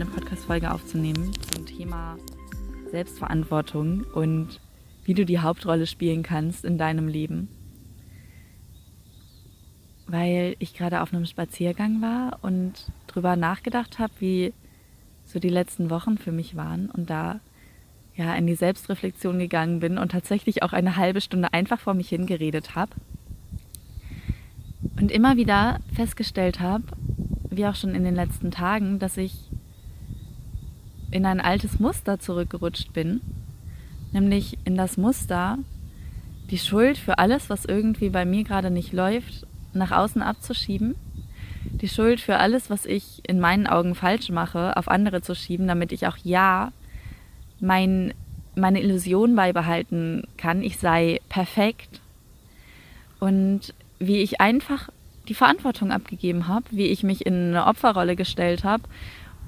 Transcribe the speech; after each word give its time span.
eine 0.00 0.06
Podcast-Folge 0.06 0.72
aufzunehmen 0.72 1.32
zum 1.52 1.66
Thema 1.66 2.16
Selbstverantwortung 2.92 4.04
und 4.14 4.60
wie 5.02 5.12
du 5.12 5.26
die 5.26 5.40
Hauptrolle 5.40 5.88
spielen 5.88 6.22
kannst 6.22 6.64
in 6.64 6.78
deinem 6.78 7.08
Leben. 7.08 7.48
Weil 10.06 10.54
ich 10.60 10.74
gerade 10.74 11.00
auf 11.00 11.12
einem 11.12 11.26
Spaziergang 11.26 12.00
war 12.00 12.38
und 12.42 12.92
drüber 13.08 13.34
nachgedacht 13.34 13.98
habe, 13.98 14.12
wie 14.20 14.52
so 15.24 15.40
die 15.40 15.48
letzten 15.48 15.90
Wochen 15.90 16.16
für 16.16 16.30
mich 16.30 16.54
waren 16.54 16.90
und 16.90 17.10
da 17.10 17.40
ja 18.14 18.36
in 18.36 18.46
die 18.46 18.54
Selbstreflexion 18.54 19.36
gegangen 19.40 19.80
bin 19.80 19.98
und 19.98 20.12
tatsächlich 20.12 20.62
auch 20.62 20.72
eine 20.72 20.96
halbe 20.96 21.20
Stunde 21.20 21.52
einfach 21.52 21.80
vor 21.80 21.94
mich 21.94 22.08
hingeredet 22.08 22.76
habe 22.76 22.92
und 25.00 25.10
immer 25.10 25.36
wieder 25.36 25.80
festgestellt 25.92 26.60
habe, 26.60 26.84
wie 27.50 27.66
auch 27.66 27.74
schon 27.74 27.96
in 27.96 28.04
den 28.04 28.14
letzten 28.14 28.52
Tagen, 28.52 29.00
dass 29.00 29.16
ich 29.16 29.47
in 31.10 31.26
ein 31.26 31.40
altes 31.40 31.78
Muster 31.78 32.18
zurückgerutscht 32.18 32.92
bin, 32.92 33.20
nämlich 34.12 34.58
in 34.64 34.76
das 34.76 34.96
Muster, 34.96 35.58
die 36.50 36.58
Schuld 36.58 36.98
für 36.98 37.18
alles, 37.18 37.50
was 37.50 37.64
irgendwie 37.64 38.10
bei 38.10 38.24
mir 38.24 38.44
gerade 38.44 38.70
nicht 38.70 38.92
läuft, 38.92 39.46
nach 39.72 39.90
außen 39.90 40.22
abzuschieben, 40.22 40.94
die 41.64 41.88
Schuld 41.88 42.20
für 42.20 42.38
alles, 42.38 42.70
was 42.70 42.86
ich 42.86 43.20
in 43.26 43.40
meinen 43.40 43.66
Augen 43.66 43.94
falsch 43.94 44.30
mache, 44.30 44.76
auf 44.76 44.88
andere 44.88 45.22
zu 45.22 45.34
schieben, 45.34 45.66
damit 45.66 45.92
ich 45.92 46.06
auch 46.06 46.16
ja 46.22 46.72
mein, 47.60 48.14
meine 48.54 48.80
Illusion 48.80 49.34
beibehalten 49.34 50.26
kann, 50.36 50.62
ich 50.62 50.78
sei 50.78 51.20
perfekt. 51.28 52.00
Und 53.20 53.74
wie 53.98 54.18
ich 54.18 54.40
einfach 54.40 54.90
die 55.28 55.34
Verantwortung 55.34 55.90
abgegeben 55.90 56.48
habe, 56.48 56.64
wie 56.70 56.86
ich 56.86 57.02
mich 57.02 57.26
in 57.26 57.48
eine 57.48 57.66
Opferrolle 57.66 58.16
gestellt 58.16 58.64
habe 58.64 58.84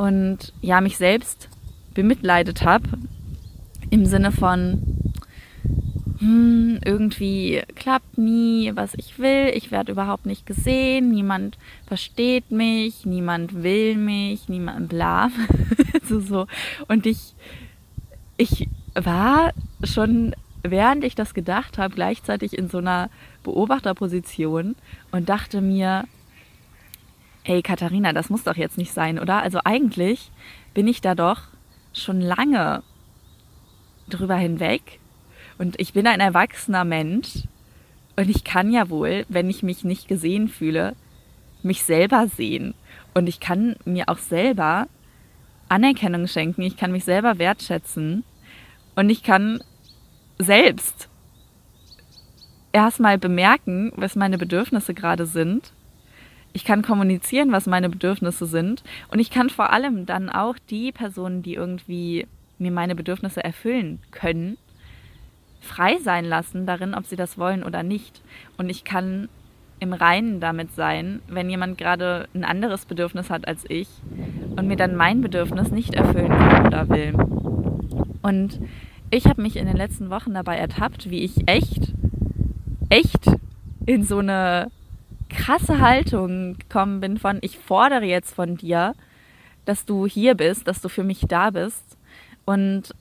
und 0.01 0.55
ja, 0.62 0.81
mich 0.81 0.97
selbst 0.97 1.51
bemitleidet 1.93 2.65
habe 2.65 2.89
im 3.91 4.06
Sinne 4.06 4.33
von, 4.33 4.81
hm, 6.20 6.81
irgendwie 6.83 7.61
klappt 7.75 8.17
nie, 8.17 8.73
was 8.75 8.95
ich 8.95 9.19
will, 9.19 9.53
ich 9.55 9.71
werde 9.71 9.93
überhaupt 9.93 10.25
nicht 10.25 10.47
gesehen, 10.47 11.11
niemand 11.11 11.59
versteht 11.87 12.51
mich, 12.51 13.05
niemand 13.05 13.62
will 13.62 13.97
mich, 13.97 14.48
niemand 14.48 14.89
bla. 14.89 15.31
so, 16.05 16.21
so. 16.21 16.47
Und 16.89 17.05
ich, 17.05 17.34
ich 18.39 18.71
war 18.95 19.53
schon, 19.84 20.34
während 20.62 21.05
ich 21.05 21.15
das 21.15 21.34
gedacht 21.34 21.77
habe, 21.77 21.95
gleichzeitig 21.95 22.56
in 22.56 22.71
so 22.71 22.78
einer 22.78 23.11
Beobachterposition 23.43 24.77
und 25.11 25.28
dachte 25.28 25.61
mir, 25.61 26.05
ey 27.45 27.62
Katharina, 27.62 28.12
das 28.12 28.31
muss 28.31 28.45
doch 28.45 28.56
jetzt 28.56 28.78
nicht 28.78 28.93
sein, 28.93 29.19
oder? 29.19 29.43
Also 29.43 29.61
eigentlich 29.65 30.31
bin 30.75 30.89
ich 30.89 31.01
da 31.01 31.15
doch 31.15 31.43
schon 31.93 32.21
lange 32.21 32.83
drüber 34.09 34.37
hinweg 34.37 35.01
und 35.59 35.79
ich 35.81 35.93
bin 35.93 36.06
ein 36.06 36.21
erwachsener 36.21 36.84
Mensch 36.84 37.45
und 38.17 38.29
ich 38.29 38.45
kann 38.45 38.73
ja 38.73 38.91
wohl, 38.91 39.25
wenn 39.29 39.49
ich 39.50 39.62
mich 39.62 39.84
nicht 39.84 40.09
gesehen 40.09 40.49
fühle, 40.49 40.95
mich 41.62 41.84
selber 41.84 42.27
sehen 42.27 42.75
und 43.15 43.29
ich 43.29 43.41
kann 43.41 43.77
mir 43.84 44.09
auch 44.09 44.19
selber 44.19 44.89
Anerkennung 45.69 46.27
schenken, 46.27 46.62
ich 46.62 46.77
kann 46.77 46.93
mich 46.93 47.05
selber 47.05 47.39
wertschätzen 47.39 48.25
und 48.97 49.11
ich 49.11 49.23
kann 49.23 49.62
selbst 50.39 51.09
erstmal 52.73 53.19
bemerken, 53.19 53.93
was 53.97 54.17
meine 54.17 54.39
Bedürfnisse 54.39 54.95
gerade 54.95 55.27
sind. 55.27 55.73
Ich 56.53 56.65
kann 56.65 56.83
kommunizieren, 56.83 57.53
was 57.53 57.66
meine 57.66 57.88
Bedürfnisse 57.88 58.47
sind. 58.47 58.83
Und 59.11 59.19
ich 59.19 59.31
kann 59.31 59.50
vor 59.50 59.72
allem 59.72 60.06
dann 60.06 60.28
auch 60.31 60.56
die 60.71 60.93
Personen, 60.93 61.43
die 61.43 61.55
irgendwie 61.55 62.27
mir 62.59 62.71
meine 62.71 62.94
Bedürfnisse 62.94 63.43
erfüllen 63.43 64.00
können, 64.11 64.59
frei 65.61 65.99
sein 66.03 66.25
lassen 66.25 66.66
darin, 66.66 66.94
ob 66.94 67.06
sie 67.06 67.16
das 67.16 67.38
wollen 67.38 67.62
oder 67.62 67.83
nicht. 67.83 68.22
Und 68.56 68.69
ich 68.69 68.84
kann 68.84 69.28
im 69.78 69.93
Reinen 69.93 70.41
damit 70.41 70.72
sein, 70.75 71.21
wenn 71.28 71.49
jemand 71.49 71.78
gerade 71.78 72.28
ein 72.34 72.44
anderes 72.44 72.84
Bedürfnis 72.84 73.31
hat 73.31 73.49
als 73.49 73.65
ich 73.69 73.88
und 74.56 74.67
mir 74.67 74.77
dann 74.77 74.94
mein 74.94 75.22
Bedürfnis 75.22 75.71
nicht 75.71 75.94
erfüllen 75.94 76.28
kann 76.28 76.67
oder 76.67 76.88
will. 76.88 77.15
Und 78.22 78.61
ich 79.11 79.27
habe 79.27 79.41
mich 79.41 79.56
in 79.56 79.67
den 79.67 79.77
letzten 79.77 80.11
Wochen 80.11 80.34
dabei 80.34 80.56
ertappt, 80.56 81.09
wie 81.09 81.25
ich 81.25 81.49
echt 81.49 81.94
echt 82.91 83.31
in 83.87 84.03
so 84.03 84.19
eine 84.19 84.71
krasse 85.31 85.81
Haltung 85.81 86.59
gekommen 86.59 87.01
bin 87.01 87.19
von, 87.19 87.39
ich 87.41 87.59
fordere 87.59 88.05
jetzt 88.05 88.35
von 88.35 88.57
dir, 88.57 88.95
dass 89.65 89.85
du 89.87 90.07
hier 90.07 90.35
bist, 90.35 90.69
dass 90.69 90.81
du 90.83 90.89
für 90.89 91.05
mich 91.05 91.21
da 91.29 91.51
bist. 91.51 91.97
Und 92.45 92.95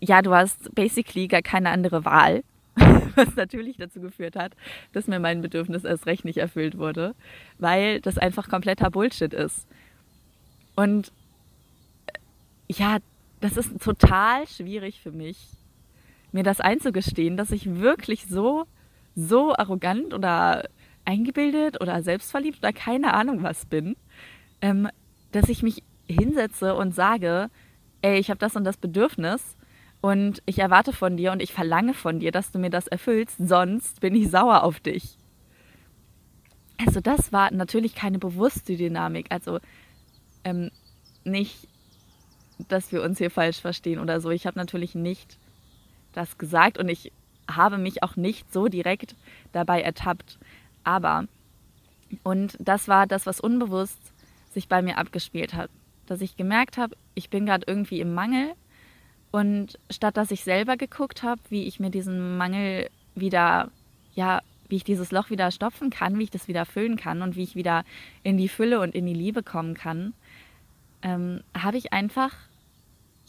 ja, 0.00 0.22
du 0.22 0.34
hast 0.34 0.74
basically 0.74 1.28
gar 1.28 1.42
keine 1.42 1.70
andere 1.70 2.04
Wahl, 2.04 2.42
was 3.14 3.36
natürlich 3.36 3.76
dazu 3.76 4.00
geführt 4.00 4.36
hat, 4.36 4.54
dass 4.92 5.06
mir 5.06 5.20
mein 5.20 5.42
Bedürfnis 5.42 5.84
erst 5.84 6.06
recht 6.06 6.24
nicht 6.24 6.38
erfüllt 6.38 6.78
wurde, 6.78 7.14
weil 7.58 8.00
das 8.00 8.18
einfach 8.18 8.48
kompletter 8.48 8.90
Bullshit 8.90 9.32
ist. 9.34 9.66
Und 10.74 11.12
äh, 12.06 12.18
ja, 12.68 12.98
das 13.40 13.56
ist 13.56 13.80
total 13.82 14.46
schwierig 14.46 15.00
für 15.00 15.12
mich, 15.12 15.38
mir 16.32 16.42
das 16.42 16.60
einzugestehen, 16.60 17.36
dass 17.36 17.50
ich 17.50 17.76
wirklich 17.76 18.26
so, 18.26 18.64
so 19.14 19.54
arrogant 19.54 20.14
oder 20.14 20.64
eingebildet 21.04 21.80
oder 21.80 22.02
selbstverliebt 22.02 22.58
oder 22.58 22.72
keine 22.72 23.14
Ahnung 23.14 23.42
was 23.42 23.66
bin, 23.66 23.96
ähm, 24.60 24.88
dass 25.32 25.48
ich 25.48 25.62
mich 25.62 25.82
hinsetze 26.06 26.74
und 26.74 26.94
sage, 26.94 27.50
ey, 28.02 28.18
ich 28.18 28.30
habe 28.30 28.38
das 28.38 28.56
und 28.56 28.64
das 28.64 28.76
Bedürfnis 28.76 29.56
und 30.00 30.42
ich 30.46 30.58
erwarte 30.58 30.92
von 30.92 31.16
dir 31.16 31.32
und 31.32 31.42
ich 31.42 31.52
verlange 31.52 31.94
von 31.94 32.20
dir, 32.20 32.32
dass 32.32 32.50
du 32.50 32.58
mir 32.58 32.70
das 32.70 32.86
erfüllst, 32.86 33.36
sonst 33.38 34.00
bin 34.00 34.14
ich 34.14 34.30
sauer 34.30 34.62
auf 34.64 34.80
dich. 34.80 35.16
Also 36.84 37.00
das 37.00 37.32
war 37.32 37.52
natürlich 37.52 37.94
keine 37.94 38.18
bewusste 38.18 38.76
Dynamik, 38.76 39.26
also 39.30 39.60
ähm, 40.44 40.70
nicht, 41.24 41.68
dass 42.68 42.92
wir 42.92 43.02
uns 43.02 43.18
hier 43.18 43.30
falsch 43.30 43.60
verstehen 43.60 44.00
oder 44.00 44.20
so. 44.20 44.30
Ich 44.30 44.46
habe 44.46 44.58
natürlich 44.58 44.94
nicht 44.94 45.38
das 46.12 46.38
gesagt 46.38 46.78
und 46.78 46.88
ich 46.88 47.12
habe 47.48 47.78
mich 47.78 48.02
auch 48.02 48.16
nicht 48.16 48.52
so 48.52 48.68
direkt 48.68 49.14
dabei 49.52 49.82
ertappt. 49.82 50.38
Aber, 50.84 51.26
und 52.22 52.56
das 52.58 52.88
war 52.88 53.06
das, 53.06 53.26
was 53.26 53.40
unbewusst 53.40 53.98
sich 54.52 54.68
bei 54.68 54.82
mir 54.82 54.98
abgespielt 54.98 55.54
hat, 55.54 55.70
dass 56.06 56.20
ich 56.20 56.36
gemerkt 56.36 56.76
habe, 56.76 56.96
ich 57.14 57.30
bin 57.30 57.46
gerade 57.46 57.64
irgendwie 57.66 58.00
im 58.00 58.14
Mangel 58.14 58.52
und 59.30 59.78
statt 59.90 60.16
dass 60.16 60.30
ich 60.30 60.44
selber 60.44 60.76
geguckt 60.76 61.22
habe, 61.22 61.40
wie 61.48 61.64
ich 61.64 61.80
mir 61.80 61.90
diesen 61.90 62.36
Mangel 62.36 62.90
wieder, 63.14 63.70
ja, 64.14 64.40
wie 64.68 64.76
ich 64.76 64.84
dieses 64.84 65.10
Loch 65.10 65.30
wieder 65.30 65.50
stopfen 65.50 65.90
kann, 65.90 66.18
wie 66.18 66.24
ich 66.24 66.30
das 66.30 66.48
wieder 66.48 66.64
füllen 66.66 66.96
kann 66.96 67.22
und 67.22 67.36
wie 67.36 67.42
ich 67.42 67.56
wieder 67.56 67.84
in 68.22 68.36
die 68.36 68.48
Fülle 68.48 68.80
und 68.80 68.94
in 68.94 69.06
die 69.06 69.14
Liebe 69.14 69.42
kommen 69.42 69.74
kann, 69.74 70.14
ähm, 71.02 71.42
habe 71.56 71.76
ich 71.76 71.92
einfach, 71.92 72.32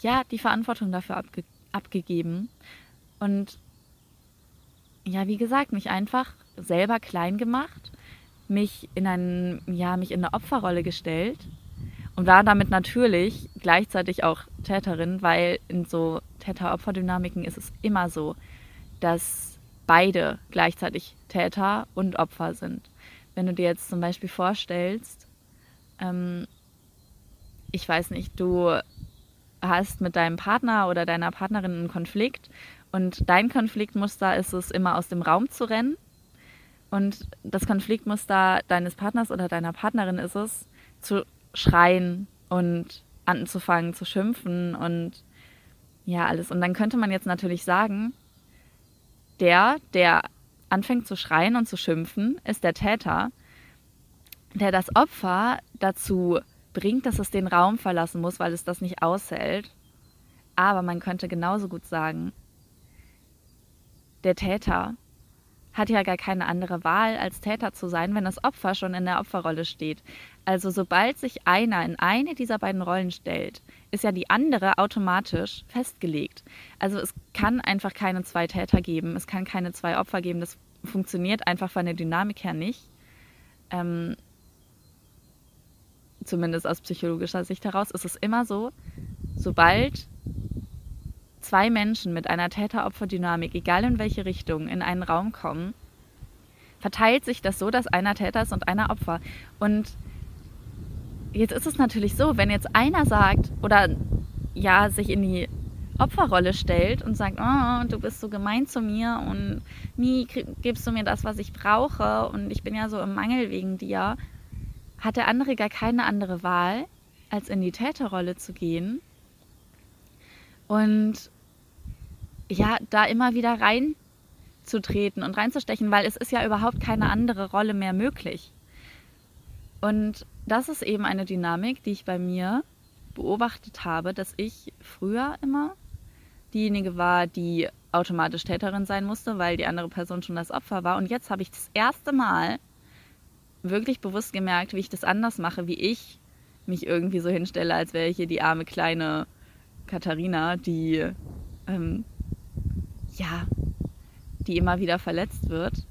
ja, 0.02 0.24
die 0.32 0.40
Verantwortung 0.40 0.92
dafür 0.92 1.18
abge 1.18 1.44
abgegeben. 1.72 2.50
Und 3.20 3.58
ja, 5.06 5.28
wie 5.28 5.38
gesagt, 5.38 5.74
mich 5.74 5.90
einfach 5.90 6.34
selber 6.58 7.00
klein 7.00 7.38
gemacht, 7.38 7.92
mich 8.48 8.90
in 8.96 9.08
einen, 9.08 9.62
ja, 9.68 9.98
mich 9.98 10.12
in 10.12 10.24
eine 10.24 10.34
Opferrolle 10.34 10.84
gestellt 10.84 11.40
und 12.16 12.28
war 12.28 12.44
damit 12.44 12.70
natürlich 12.70 13.50
gleichzeitig 13.60 14.24
auch 14.24 14.42
Täterin, 14.64 15.22
weil 15.22 15.60
in 15.68 15.86
so 15.86 16.22
Täter-Opfer-Dynamiken 16.40 17.44
ist 17.44 17.58
es 17.58 17.72
immer 17.82 18.10
so, 18.10 18.36
dass 19.00 19.58
beide 19.88 20.40
gleichzeitig 20.52 21.16
Täter 21.28 21.88
und 21.94 22.18
Opfer 22.18 22.54
sind. 22.54 22.90
Wenn 23.36 23.48
du 23.48 23.54
dir 23.54 23.66
jetzt 23.66 23.90
zum 23.90 24.00
Beispiel 24.00 24.30
vorstellst, 24.30 25.28
ähm, 26.00 26.48
ich 27.72 27.88
weiß 27.90 28.12
nicht, 28.12 28.40
du 28.40 28.78
hast 29.62 30.02
mit 30.02 30.16
deinem 30.16 30.36
Partner 30.36 30.88
oder 30.88 31.06
deiner 31.06 31.32
Partnerin 31.32 31.72
einen 31.72 31.88
Konflikt 31.88 32.50
und 32.92 33.28
dein 33.28 33.50
Konfliktmuster 33.50 34.36
ist 34.38 34.54
es, 34.54 34.70
immer 34.70 34.98
aus 34.98 35.08
dem 35.08 35.24
Raum 35.24 35.50
zu 35.50 35.64
rennen. 35.64 35.98
Und 36.94 37.28
das 37.42 37.66
Konfliktmuster 37.66 38.60
deines 38.68 38.94
Partners 38.94 39.32
oder 39.32 39.48
deiner 39.48 39.74
Partnerin 39.74 40.20
ist 40.20 40.36
es, 40.36 40.68
zu 41.02 41.26
schreien 41.56 42.28
und 42.50 43.04
anzufangen 43.26 43.96
zu 43.96 44.06
schimpfen 44.06 44.76
und 44.76 45.24
ja, 46.06 46.28
alles. 46.28 46.52
Und 46.52 46.62
dann 46.62 46.74
könnte 46.74 46.98
man 46.98 47.10
jetzt 47.10 47.26
natürlich 47.26 47.64
sagen, 47.64 48.14
der, 49.40 49.78
der 49.96 50.22
anfängt 50.70 51.08
zu 51.08 51.16
schreien 51.16 51.56
und 51.56 51.68
zu 51.68 51.78
schimpfen, 51.78 52.40
ist 52.48 52.64
der 52.64 52.76
Täter, 52.76 53.32
der 54.54 54.72
das 54.72 54.96
Opfer 54.96 55.58
dazu 55.80 56.42
bringt, 56.74 57.08
dass 57.08 57.18
es 57.18 57.32
den 57.32 57.48
Raum 57.48 57.80
verlassen 57.80 58.22
muss, 58.22 58.40
weil 58.40 58.54
es 58.54 58.66
das 58.66 58.82
nicht 58.82 59.02
aushält. 59.02 59.72
Aber 60.56 60.84
man 60.84 61.00
könnte 61.00 61.28
genauso 61.28 61.70
gut 61.70 61.88
sagen, 61.88 62.34
der 64.24 64.36
Täter 64.36 64.94
hat 65.74 65.90
ja 65.90 66.04
gar 66.04 66.18
keine 66.18 66.46
andere 66.46 66.84
Wahl, 66.84 67.18
als 67.18 67.42
Täter 67.42 67.74
zu 67.74 67.88
sein, 67.88 68.14
wenn 68.16 68.26
das 68.26 68.44
Opfer 68.44 68.76
schon 68.76 68.94
in 68.94 69.06
der 69.06 69.20
Opferrolle 69.20 69.66
steht. 69.66 70.04
Also 70.46 70.70
sobald 70.70 71.18
sich 71.18 71.48
einer 71.48 71.84
in 71.84 71.98
eine 71.98 72.36
dieser 72.36 72.60
beiden 72.60 72.82
Rollen 72.82 73.12
stellt, 73.12 73.62
ist 73.92 74.04
ja 74.04 74.12
die 74.12 74.30
andere 74.30 74.78
automatisch 74.78 75.64
festgelegt. 75.68 76.44
Also 76.80 77.00
es 77.00 77.14
kann 77.34 77.60
einfach 77.60 77.94
keine 77.94 78.24
zwei 78.24 78.48
Täter 78.48 78.82
geben, 78.82 79.16
es 79.16 79.28
kann 79.28 79.46
keine 79.46 79.74
zwei 79.74 79.98
Opfer 79.98 80.22
geben. 80.22 80.40
Das 80.40 80.58
funktioniert 80.84 81.48
einfach 81.48 81.72
von 81.72 81.86
der 81.86 81.96
Dynamik 81.96 82.44
her 82.44 82.54
nicht. 82.54 82.90
Ähm, 83.72 84.16
zumindest 86.24 86.68
aus 86.68 86.82
psychologischer 86.82 87.44
Sicht 87.44 87.66
heraus 87.66 87.92
ist 87.92 88.06
es 88.06 88.16
immer 88.16 88.46
so, 88.46 88.72
sobald 89.36 90.08
zwei 91.44 91.70
Menschen 91.70 92.14
mit 92.14 92.30
einer 92.30 92.50
Täter-Opfer-Dynamik, 92.50 93.54
egal 93.56 93.84
in 93.84 94.00
welche 94.00 94.26
Richtung, 94.26 94.68
in 94.68 94.82
einen 94.82 95.04
Raum 95.04 95.32
kommen, 95.32 95.74
verteilt 96.80 97.26
sich 97.26 97.42
das 97.42 97.60
so, 97.60 97.70
dass 97.70 97.88
einer 97.88 98.16
Täter 98.16 98.42
ist 98.42 98.52
und 98.52 98.68
einer 98.68 98.90
Opfer. 98.90 99.22
Und 99.60 99.94
jetzt 101.32 101.54
ist 101.54 101.68
es 101.68 101.78
natürlich 101.78 102.16
so, 102.16 102.38
wenn 102.38 102.50
jetzt 102.50 102.76
einer 102.76 103.06
sagt 103.06 103.52
oder 103.62 103.90
ja 104.54 104.90
sich 104.90 105.10
in 105.10 105.22
die 105.22 105.48
Opferrolle 106.00 106.54
stellt 106.54 107.04
und 107.04 107.16
sagt, 107.16 107.40
oh, 107.40 107.88
du 107.88 108.00
bist 108.00 108.20
so 108.20 108.28
gemein 108.28 108.66
zu 108.66 108.82
mir 108.82 109.24
und 109.30 109.62
nie 109.96 110.28
gibst 110.62 110.86
du 110.88 110.92
mir 110.92 111.04
das, 111.04 111.24
was 111.24 111.38
ich 111.38 111.54
brauche 111.54 112.28
und 112.30 112.52
ich 112.52 112.64
bin 112.64 112.76
ja 112.76 112.90
so 112.90 113.00
im 113.00 113.14
Mangel 113.14 113.52
wegen 113.52 113.78
dir, 113.78 114.18
hat 115.00 115.18
der 115.18 115.28
andere 115.28 115.56
gar 115.56 115.70
keine 115.70 116.06
andere 116.06 116.42
Wahl, 116.42 116.86
als 117.30 117.50
in 117.50 117.62
die 117.62 117.72
Täterrolle 117.72 118.36
zu 118.36 118.54
gehen 118.54 119.02
und 120.68 121.30
ja, 122.54 122.78
da 122.90 123.06
immer 123.06 123.34
wieder 123.34 123.60
reinzutreten 123.60 125.24
und 125.24 125.38
reinzustechen, 125.38 125.92
weil 125.92 126.06
es 126.06 126.16
ist 126.16 126.32
ja 126.32 126.46
überhaupt 126.46 126.80
keine 126.80 127.10
andere 127.10 127.52
Rolle 127.52 127.74
mehr 127.74 127.94
möglich. 127.94 128.54
Und 129.82 130.26
das 130.46 130.70
ist 130.70 130.82
eben 130.82 131.06
eine 131.06 131.26
Dynamik, 131.26 131.84
die 131.84 131.92
ich 131.92 132.06
bei 132.06 132.18
mir 132.18 132.64
beobachtet 133.14 133.86
habe, 133.86 134.14
dass 134.14 134.34
ich 134.38 134.74
früher 134.80 135.36
immer 135.42 135.76
diejenige 136.54 136.98
war, 136.98 137.28
die 137.28 137.68
automatisch 137.92 138.44
Täterin 138.44 138.86
sein 138.86 139.06
musste, 139.06 139.38
weil 139.38 139.58
die 139.58 139.66
andere 139.66 139.90
Person 139.90 140.24
schon 140.24 140.36
das 140.36 140.52
Opfer 140.52 140.84
war. 140.84 140.98
Und 140.98 141.10
jetzt 141.10 141.30
habe 141.30 141.42
ich 141.42 141.52
das 141.52 141.70
erste 141.74 142.12
Mal 142.12 142.58
wirklich 143.62 144.00
bewusst 144.00 144.34
gemerkt, 144.34 144.74
wie 144.74 144.80
ich 144.80 144.90
das 144.90 145.04
anders 145.04 145.38
mache, 145.38 145.68
wie 145.68 145.80
ich 145.80 146.20
mich 146.66 146.86
irgendwie 146.86 147.20
so 147.20 147.30
hinstelle, 147.30 147.74
als 147.74 147.94
wäre 147.94 148.08
ich 148.08 148.18
hier 148.18 148.28
die 148.28 148.42
arme 148.42 148.66
kleine 148.66 149.28
Katharina, 149.88 150.56
die 150.58 151.06
ähm, 151.68 152.06
ja, 153.18 153.48
die 154.40 154.58
immer 154.58 154.80
wieder 154.80 155.00
verletzt 155.00 155.50
wird. 155.50 155.86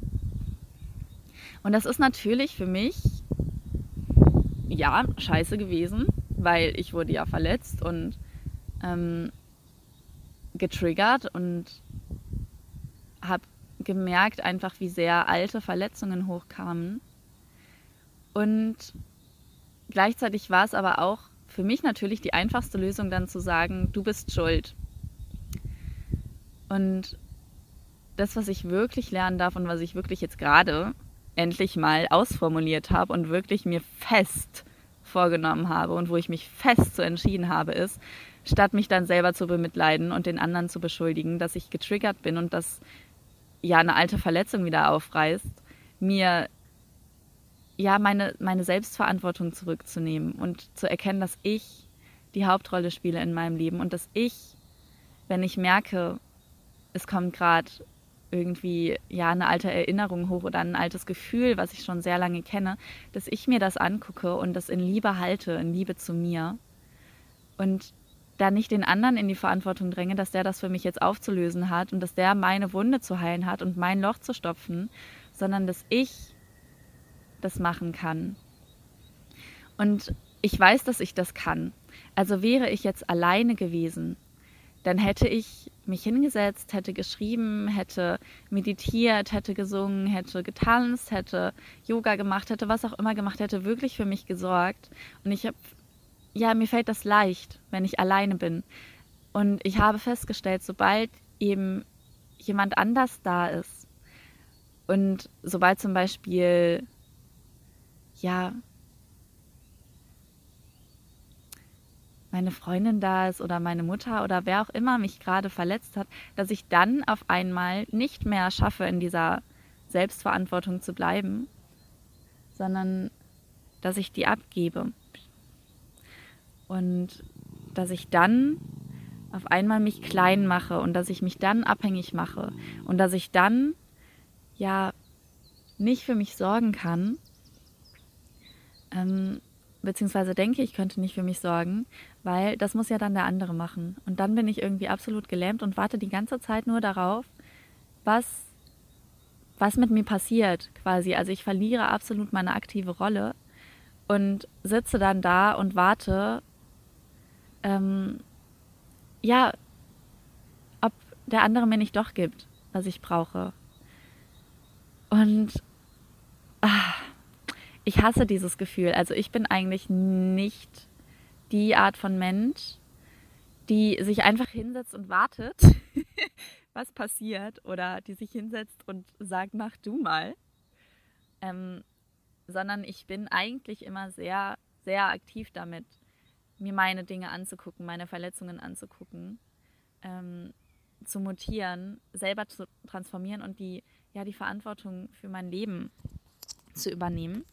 Und 1.62 1.72
das 1.72 1.86
ist 1.86 1.98
natürlich 1.98 2.56
für 2.56 2.66
mich 2.66 2.96
ja 4.68 5.04
scheiße 5.16 5.58
gewesen, 5.58 6.06
weil 6.30 6.72
ich 6.76 6.92
wurde 6.92 7.12
ja 7.12 7.26
verletzt 7.26 7.82
und 7.82 8.18
ähm, 8.82 9.30
getriggert 10.54 11.32
und 11.34 11.66
habe 13.22 13.44
gemerkt 13.80 14.42
einfach, 14.42 14.74
wie 14.80 14.88
sehr 14.88 15.28
alte 15.28 15.60
Verletzungen 15.60 16.26
hochkamen. 16.26 17.00
Und 18.32 18.76
gleichzeitig 19.90 20.50
war 20.50 20.64
es 20.64 20.74
aber 20.74 20.98
auch 20.98 21.20
für 21.46 21.64
mich 21.64 21.82
natürlich 21.82 22.20
die 22.20 22.32
einfachste 22.32 22.78
Lösung 22.78 23.10
dann 23.10 23.28
zu 23.28 23.40
sagen, 23.40 23.90
du 23.92 24.02
bist 24.02 24.32
schuld. 24.32 24.74
Und 26.72 27.18
das, 28.16 28.34
was 28.34 28.48
ich 28.48 28.64
wirklich 28.64 29.10
lernen 29.10 29.36
darf 29.36 29.56
und 29.56 29.68
was 29.68 29.82
ich 29.82 29.94
wirklich 29.94 30.22
jetzt 30.22 30.38
gerade 30.38 30.94
endlich 31.36 31.76
mal 31.76 32.06
ausformuliert 32.08 32.90
habe 32.90 33.12
und 33.12 33.28
wirklich 33.28 33.66
mir 33.66 33.82
fest 33.98 34.64
vorgenommen 35.02 35.68
habe 35.68 35.92
und 35.92 36.08
wo 36.08 36.16
ich 36.16 36.30
mich 36.30 36.48
fest 36.48 36.96
so 36.96 37.02
entschieden 37.02 37.50
habe, 37.50 37.72
ist, 37.72 38.00
statt 38.44 38.72
mich 38.72 38.88
dann 38.88 39.04
selber 39.04 39.34
zu 39.34 39.46
bemitleiden 39.46 40.12
und 40.12 40.24
den 40.24 40.38
anderen 40.38 40.70
zu 40.70 40.80
beschuldigen, 40.80 41.38
dass 41.38 41.56
ich 41.56 41.68
getriggert 41.68 42.22
bin 42.22 42.38
und 42.38 42.54
dass 42.54 42.80
ja 43.60 43.76
eine 43.76 43.94
alte 43.94 44.16
Verletzung 44.16 44.64
wieder 44.64 44.92
aufreißt, 44.92 45.52
mir 46.00 46.48
ja, 47.76 47.98
meine, 47.98 48.34
meine 48.38 48.64
Selbstverantwortung 48.64 49.52
zurückzunehmen 49.52 50.32
und 50.32 50.74
zu 50.74 50.88
erkennen, 50.88 51.20
dass 51.20 51.36
ich 51.42 51.86
die 52.34 52.46
Hauptrolle 52.46 52.90
spiele 52.90 53.20
in 53.20 53.34
meinem 53.34 53.56
Leben 53.56 53.80
und 53.80 53.92
dass 53.92 54.08
ich, 54.14 54.56
wenn 55.28 55.42
ich 55.42 55.58
merke, 55.58 56.18
es 56.92 57.06
kommt 57.06 57.34
gerade 57.34 57.70
irgendwie 58.30 58.98
ja 59.08 59.30
eine 59.30 59.46
alte 59.46 59.70
Erinnerung 59.70 60.28
hoch 60.28 60.44
oder 60.44 60.60
ein 60.60 60.74
altes 60.74 61.06
Gefühl, 61.06 61.56
was 61.56 61.72
ich 61.72 61.84
schon 61.84 62.00
sehr 62.00 62.18
lange 62.18 62.42
kenne, 62.42 62.78
dass 63.12 63.28
ich 63.28 63.46
mir 63.46 63.58
das 63.58 63.76
angucke 63.76 64.34
und 64.36 64.54
das 64.54 64.68
in 64.68 64.80
Liebe 64.80 65.18
halte, 65.18 65.52
in 65.52 65.72
Liebe 65.74 65.94
zu 65.96 66.14
mir 66.14 66.58
und 67.58 67.92
da 68.38 68.50
nicht 68.50 68.70
den 68.70 68.82
anderen 68.82 69.16
in 69.16 69.28
die 69.28 69.34
Verantwortung 69.34 69.90
dränge, 69.90 70.14
dass 70.14 70.30
der 70.30 70.42
das 70.42 70.60
für 70.60 70.70
mich 70.70 70.82
jetzt 70.82 71.02
aufzulösen 71.02 71.68
hat 71.68 71.92
und 71.92 72.00
dass 72.00 72.14
der 72.14 72.34
meine 72.34 72.72
Wunde 72.72 73.00
zu 73.00 73.20
heilen 73.20 73.46
hat 73.46 73.62
und 73.62 73.76
mein 73.76 74.00
Loch 74.00 74.18
zu 74.18 74.32
stopfen, 74.32 74.90
sondern 75.32 75.66
dass 75.66 75.84
ich 75.90 76.34
das 77.40 77.58
machen 77.58 77.92
kann. 77.92 78.36
Und 79.76 80.14
ich 80.40 80.58
weiß, 80.58 80.84
dass 80.84 81.00
ich 81.00 81.14
das 81.14 81.34
kann. 81.34 81.72
Also 82.14 82.42
wäre 82.42 82.70
ich 82.70 82.82
jetzt 82.84 83.08
alleine 83.08 83.54
gewesen, 83.54 84.16
dann 84.82 84.98
hätte 84.98 85.28
ich 85.28 85.70
mich 85.86 86.02
hingesetzt, 86.02 86.72
hätte 86.72 86.92
geschrieben, 86.92 87.68
hätte 87.68 88.18
meditiert, 88.50 89.32
hätte 89.32 89.54
gesungen, 89.54 90.06
hätte 90.06 90.42
getanzt, 90.42 91.10
hätte 91.10 91.52
Yoga 91.86 92.16
gemacht, 92.16 92.50
hätte 92.50 92.68
was 92.68 92.84
auch 92.84 92.98
immer 92.98 93.14
gemacht, 93.14 93.40
hätte 93.40 93.64
wirklich 93.64 93.96
für 93.96 94.04
mich 94.04 94.26
gesorgt. 94.26 94.90
Und 95.24 95.32
ich 95.32 95.46
habe, 95.46 95.56
ja, 96.34 96.54
mir 96.54 96.66
fällt 96.66 96.88
das 96.88 97.04
leicht, 97.04 97.60
wenn 97.70 97.84
ich 97.84 98.00
alleine 98.00 98.36
bin. 98.36 98.64
Und 99.32 99.60
ich 99.64 99.78
habe 99.78 99.98
festgestellt, 99.98 100.62
sobald 100.62 101.10
eben 101.38 101.84
jemand 102.38 102.76
anders 102.76 103.20
da 103.22 103.48
ist 103.48 103.86
und 104.86 105.30
sobald 105.42 105.80
zum 105.80 105.94
Beispiel 105.94 106.86
ja, 108.16 108.52
meine 112.32 112.50
Freundin 112.50 112.98
da 112.98 113.28
ist 113.28 113.40
oder 113.40 113.60
meine 113.60 113.82
Mutter 113.82 114.24
oder 114.24 114.46
wer 114.46 114.62
auch 114.62 114.70
immer 114.70 114.98
mich 114.98 115.20
gerade 115.20 115.50
verletzt 115.50 115.96
hat, 115.96 116.08
dass 116.34 116.50
ich 116.50 116.66
dann 116.66 117.04
auf 117.04 117.24
einmal 117.28 117.86
nicht 117.92 118.24
mehr 118.24 118.50
schaffe, 118.50 118.84
in 118.84 118.98
dieser 119.00 119.42
Selbstverantwortung 119.88 120.80
zu 120.80 120.94
bleiben, 120.94 121.46
sondern 122.54 123.10
dass 123.82 123.98
ich 123.98 124.12
die 124.12 124.26
abgebe. 124.26 124.92
Und 126.68 127.22
dass 127.74 127.90
ich 127.90 128.08
dann 128.08 128.56
auf 129.30 129.46
einmal 129.46 129.80
mich 129.80 130.00
klein 130.00 130.46
mache 130.46 130.80
und 130.80 130.94
dass 130.94 131.10
ich 131.10 131.20
mich 131.20 131.38
dann 131.38 131.64
abhängig 131.64 132.14
mache 132.14 132.52
und 132.86 132.96
dass 132.96 133.12
ich 133.12 133.30
dann 133.30 133.74
ja 134.56 134.92
nicht 135.76 136.04
für 136.04 136.14
mich 136.14 136.36
sorgen 136.36 136.72
kann, 136.72 137.18
ähm, 138.90 139.40
beziehungsweise 139.82 140.34
denke, 140.34 140.62
ich 140.62 140.72
könnte 140.72 141.00
nicht 141.00 141.14
für 141.14 141.22
mich 141.22 141.40
sorgen, 141.40 141.86
weil 142.22 142.56
das 142.56 142.74
muss 142.74 142.88
ja 142.88 142.98
dann 142.98 143.14
der 143.14 143.24
andere 143.24 143.54
machen. 143.54 143.96
Und 144.06 144.20
dann 144.20 144.34
bin 144.34 144.48
ich 144.48 144.62
irgendwie 144.62 144.88
absolut 144.88 145.28
gelähmt 145.28 145.62
und 145.62 145.76
warte 145.76 145.98
die 145.98 146.08
ganze 146.08 146.40
Zeit 146.40 146.66
nur 146.66 146.80
darauf, 146.80 147.26
was, 148.04 148.44
was 149.58 149.76
mit 149.76 149.90
mir 149.90 150.04
passiert 150.04 150.70
quasi. 150.82 151.14
Also 151.14 151.32
ich 151.32 151.42
verliere 151.42 151.88
absolut 151.88 152.32
meine 152.32 152.54
aktive 152.54 152.92
Rolle 152.92 153.34
und 154.08 154.48
sitze 154.62 154.98
dann 154.98 155.20
da 155.20 155.52
und 155.52 155.74
warte, 155.74 156.42
ähm, 157.62 158.20
ja, 159.20 159.52
ob 160.80 160.92
der 161.26 161.42
andere 161.42 161.66
mir 161.66 161.78
nicht 161.78 161.96
doch 161.96 162.14
gibt, 162.14 162.46
was 162.72 162.86
ich 162.86 163.00
brauche. 163.00 163.52
Und 165.10 165.62
ah, 166.60 166.94
ich 167.84 167.98
hasse 168.02 168.26
dieses 168.26 168.58
Gefühl. 168.58 168.92
Also 168.92 169.14
ich 169.14 169.30
bin 169.30 169.46
eigentlich 169.46 169.88
nicht 169.88 170.88
die 171.50 171.76
Art 171.76 171.96
von 171.96 172.18
Mensch, 172.18 172.78
die 173.68 173.98
sich 174.02 174.22
einfach 174.22 174.48
hinsetzt 174.48 174.94
und 174.94 175.08
wartet, 175.08 175.60
was 176.72 176.92
passiert, 176.92 177.64
oder 177.64 178.00
die 178.00 178.14
sich 178.14 178.32
hinsetzt 178.32 178.86
und 178.86 179.06
sagt, 179.18 179.54
mach 179.54 179.76
du 179.76 179.98
mal. 179.98 180.34
Ähm, 181.40 181.82
sondern 182.46 182.84
ich 182.84 183.06
bin 183.06 183.28
eigentlich 183.28 183.84
immer 183.84 184.10
sehr, 184.10 184.58
sehr 184.84 185.08
aktiv 185.08 185.50
damit, 185.52 185.86
mir 186.58 186.72
meine 186.72 187.04
Dinge 187.04 187.30
anzugucken, 187.30 187.84
meine 187.86 188.06
Verletzungen 188.06 188.60
anzugucken, 188.60 189.38
ähm, 190.02 190.52
zu 191.04 191.18
mutieren, 191.18 192.00
selber 192.12 192.46
zu 192.46 192.66
transformieren 192.86 193.42
und 193.42 193.58
die, 193.58 193.82
ja, 194.12 194.24
die 194.24 194.32
Verantwortung 194.32 195.08
für 195.20 195.28
mein 195.28 195.50
Leben 195.50 195.90
zu 196.74 196.90
übernehmen. 196.90 197.44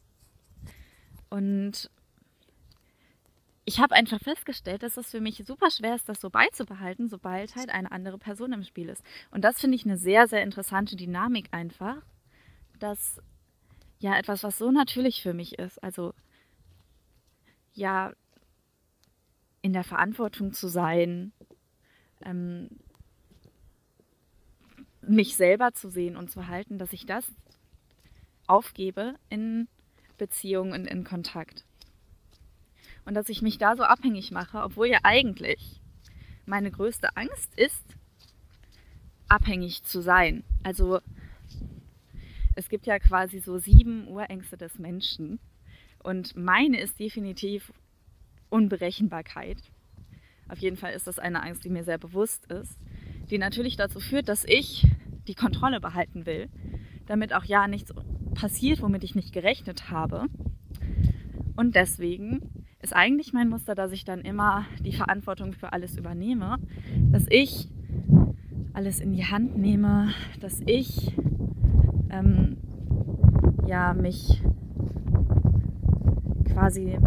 Und 1.29 1.89
ich 3.65 3.79
habe 3.79 3.93
einfach 3.93 4.19
festgestellt, 4.19 4.81
dass 4.81 4.97
es 4.97 5.11
für 5.11 5.21
mich 5.21 5.43
super 5.45 5.69
schwer 5.69 5.93
ist, 5.93 6.09
das 6.09 6.19
so 6.19 6.29
beizubehalten, 6.31 7.07
sobald 7.07 7.55
halt 7.55 7.69
eine 7.69 7.91
andere 7.91 8.17
Person 8.17 8.51
im 8.51 8.63
Spiel 8.63 8.89
ist. 8.89 9.03
Und 9.29 9.43
das 9.43 9.59
finde 9.59 9.75
ich 9.75 9.85
eine 9.85 9.97
sehr, 9.97 10.27
sehr 10.27 10.41
interessante 10.41 10.95
Dynamik 10.95 11.49
einfach, 11.51 11.97
dass 12.79 13.21
ja 13.99 14.17
etwas, 14.17 14.43
was 14.43 14.57
so 14.57 14.71
natürlich 14.71 15.21
für 15.21 15.33
mich 15.33 15.59
ist, 15.59 15.83
also 15.83 16.13
ja 17.73 18.13
in 19.61 19.73
der 19.73 19.83
Verantwortung 19.83 20.53
zu 20.53 20.67
sein, 20.67 21.31
ähm, 22.23 22.69
mich 25.01 25.35
selber 25.35 25.73
zu 25.73 25.89
sehen 25.89 26.17
und 26.17 26.31
zu 26.31 26.47
halten, 26.47 26.77
dass 26.77 26.93
ich 26.93 27.05
das 27.05 27.25
aufgebe 28.47 29.15
in 29.29 29.67
Beziehungen 30.19 30.73
und 30.73 30.85
in 30.85 31.03
Kontakt. 31.03 31.65
Und 33.05 33.15
dass 33.15 33.29
ich 33.29 33.41
mich 33.41 33.57
da 33.57 33.75
so 33.75 33.83
abhängig 33.83 34.29
mache, 34.29 34.61
obwohl 34.61 34.87
ja 34.87 34.99
eigentlich 35.01 35.81
meine 36.45 36.69
größte 36.69 37.17
Angst 37.17 37.57
ist, 37.57 37.83
abhängig 39.27 39.83
zu 39.83 40.01
sein. 40.01 40.43
Also 40.63 40.99
es 42.55 42.69
gibt 42.69 42.85
ja 42.85 42.99
quasi 42.99 43.39
so 43.39 43.57
sieben 43.57 44.07
Urängste 44.07 44.57
des 44.57 44.77
Menschen. 44.77 45.39
Und 46.03 46.35
meine 46.35 46.79
ist 46.79 46.99
definitiv 46.99 47.73
Unberechenbarkeit. 48.49 49.57
Auf 50.47 50.59
jeden 50.59 50.77
Fall 50.77 50.93
ist 50.93 51.07
das 51.07 51.19
eine 51.19 51.41
Angst, 51.43 51.63
die 51.63 51.69
mir 51.69 51.83
sehr 51.83 51.97
bewusst 51.97 52.45
ist, 52.47 52.77
die 53.29 53.37
natürlich 53.37 53.77
dazu 53.77 53.99
führt, 53.99 54.27
dass 54.27 54.43
ich 54.45 54.85
die 55.27 55.35
Kontrolle 55.35 55.79
behalten 55.79 56.25
will, 56.25 56.49
damit 57.05 57.33
auch 57.33 57.43
ja 57.43 57.67
nichts 57.67 57.93
passiert, 58.39 58.81
womit 58.81 59.03
ich 59.03 59.15
nicht 59.15 59.33
gerechnet 59.33 59.91
habe. 59.91 60.25
Und 61.55 61.75
deswegen 61.75 62.41
ist 62.81 62.95
eigentlich 62.95 63.33
mein 63.33 63.49
Muster, 63.49 63.75
dass 63.75 63.91
ich 63.91 64.05
dann 64.05 64.21
immer 64.21 64.65
die 64.79 64.93
Verantwortung 64.93 65.51
für 65.53 65.73
alles 65.73 65.97
übernehme, 65.97 66.57
dass 67.11 67.25
ich 67.29 67.69
alles 68.73 69.01
in 69.01 69.11
die 69.11 69.25
Hand 69.25 69.57
nehme, 69.57 70.09
dass 70.39 70.61
ich 70.65 71.13
ähm, 72.09 72.57
ja 73.67 73.93
mich 73.93 74.41
quasi 76.53 76.97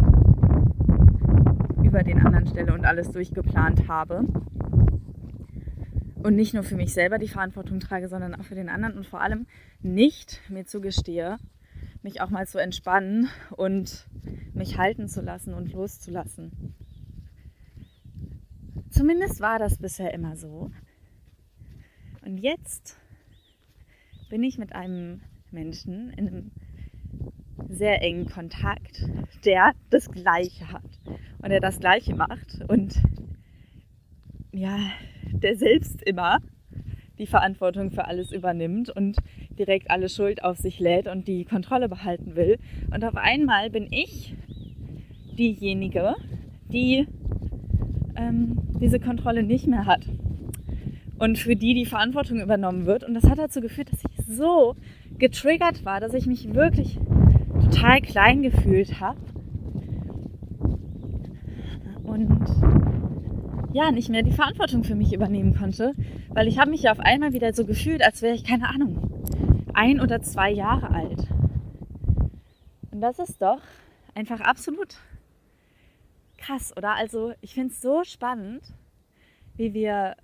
über 1.83 2.03
den 2.03 2.25
anderen 2.25 2.47
stelle 2.47 2.73
und 2.73 2.85
alles 2.85 3.11
durchgeplant 3.11 3.87
habe 3.87 4.25
und 6.23 6.35
nicht 6.35 6.53
nur 6.53 6.63
für 6.63 6.75
mich 6.75 6.93
selber 6.93 7.17
die 7.17 7.27
Verantwortung 7.27 7.79
trage, 7.79 8.07
sondern 8.07 8.33
auch 8.35 8.43
für 8.43 8.55
den 8.55 8.69
anderen 8.69 8.97
und 8.97 9.05
vor 9.05 9.21
allem 9.21 9.45
nicht 9.81 10.41
mir 10.49 10.65
zugestehe, 10.65 11.37
mich 12.01 12.21
auch 12.21 12.29
mal 12.29 12.47
zu 12.47 12.59
entspannen 12.59 13.29
und 13.51 14.07
mich 14.53 14.77
halten 14.77 15.07
zu 15.07 15.21
lassen 15.21 15.53
und 15.53 15.73
loszulassen. 15.73 16.75
Zumindest 18.89 19.41
war 19.41 19.59
das 19.59 19.77
bisher 19.77 20.13
immer 20.13 20.35
so. 20.35 20.71
Und 22.25 22.37
jetzt 22.37 22.97
bin 24.29 24.43
ich 24.43 24.57
mit 24.57 24.73
einem 24.73 25.21
Menschen 25.51 26.09
in 26.11 26.27
einem 26.27 26.51
sehr 27.67 28.01
engen 28.01 28.29
Kontakt, 28.29 29.03
der 29.45 29.73
das 29.89 30.09
Gleiche 30.09 30.71
hat 30.71 30.99
und 31.39 31.49
der 31.49 31.59
das 31.59 31.79
Gleiche 31.79 32.15
macht 32.15 32.63
und 32.67 33.01
ja, 34.51 34.77
der 35.41 35.55
selbst 35.55 36.01
immer 36.03 36.39
die 37.19 37.27
Verantwortung 37.27 37.91
für 37.91 38.05
alles 38.05 38.31
übernimmt 38.31 38.89
und 38.89 39.17
direkt 39.57 39.91
alle 39.91 40.09
Schuld 40.09 40.43
auf 40.43 40.57
sich 40.57 40.79
lädt 40.79 41.07
und 41.07 41.27
die 41.27 41.45
Kontrolle 41.45 41.87
behalten 41.87 42.35
will. 42.35 42.57
Und 42.91 43.05
auf 43.05 43.15
einmal 43.15 43.69
bin 43.69 43.87
ich 43.91 44.35
diejenige, 45.37 46.15
die 46.69 47.07
ähm, 48.15 48.57
diese 48.79 48.99
Kontrolle 48.99 49.43
nicht 49.43 49.67
mehr 49.67 49.85
hat 49.85 50.05
und 51.19 51.37
für 51.37 51.55
die 51.55 51.73
die 51.73 51.85
Verantwortung 51.85 52.41
übernommen 52.41 52.85
wird. 52.85 53.03
Und 53.03 53.13
das 53.13 53.29
hat 53.29 53.37
dazu 53.37 53.61
geführt, 53.61 53.91
dass 53.91 53.99
ich 54.03 54.25
so 54.25 54.75
getriggert 55.17 55.85
war, 55.85 55.99
dass 55.99 56.13
ich 56.13 56.25
mich 56.25 56.53
wirklich 56.53 56.99
total 57.61 58.01
klein 58.01 58.41
gefühlt 58.41 58.99
habe. 58.99 59.19
Und 62.03 62.39
ja, 63.73 63.91
nicht 63.91 64.09
mehr 64.09 64.23
die 64.23 64.31
Verantwortung 64.31 64.83
für 64.83 64.95
mich 64.95 65.13
übernehmen 65.13 65.55
konnte, 65.55 65.93
weil 66.29 66.47
ich 66.47 66.59
habe 66.59 66.69
mich 66.69 66.83
ja 66.83 66.91
auf 66.91 66.99
einmal 66.99 67.33
wieder 67.33 67.53
so 67.53 67.65
gefühlt, 67.65 68.03
als 68.03 68.21
wäre 68.21 68.35
ich, 68.35 68.43
keine 68.43 68.69
Ahnung, 68.69 69.09
ein 69.73 69.99
oder 69.99 70.21
zwei 70.21 70.51
Jahre 70.51 70.91
alt. 70.91 71.27
Und 72.91 73.01
das 73.01 73.17
ist 73.17 73.41
doch 73.41 73.61
einfach 74.13 74.39
absolut 74.41 74.95
krass, 76.37 76.75
oder? 76.77 76.93
Also 76.95 77.33
ich 77.41 77.55
finde 77.55 77.73
es 77.73 77.81
so 77.81 78.03
spannend, 78.03 78.61
wie 79.55 79.73
wir 79.73 80.15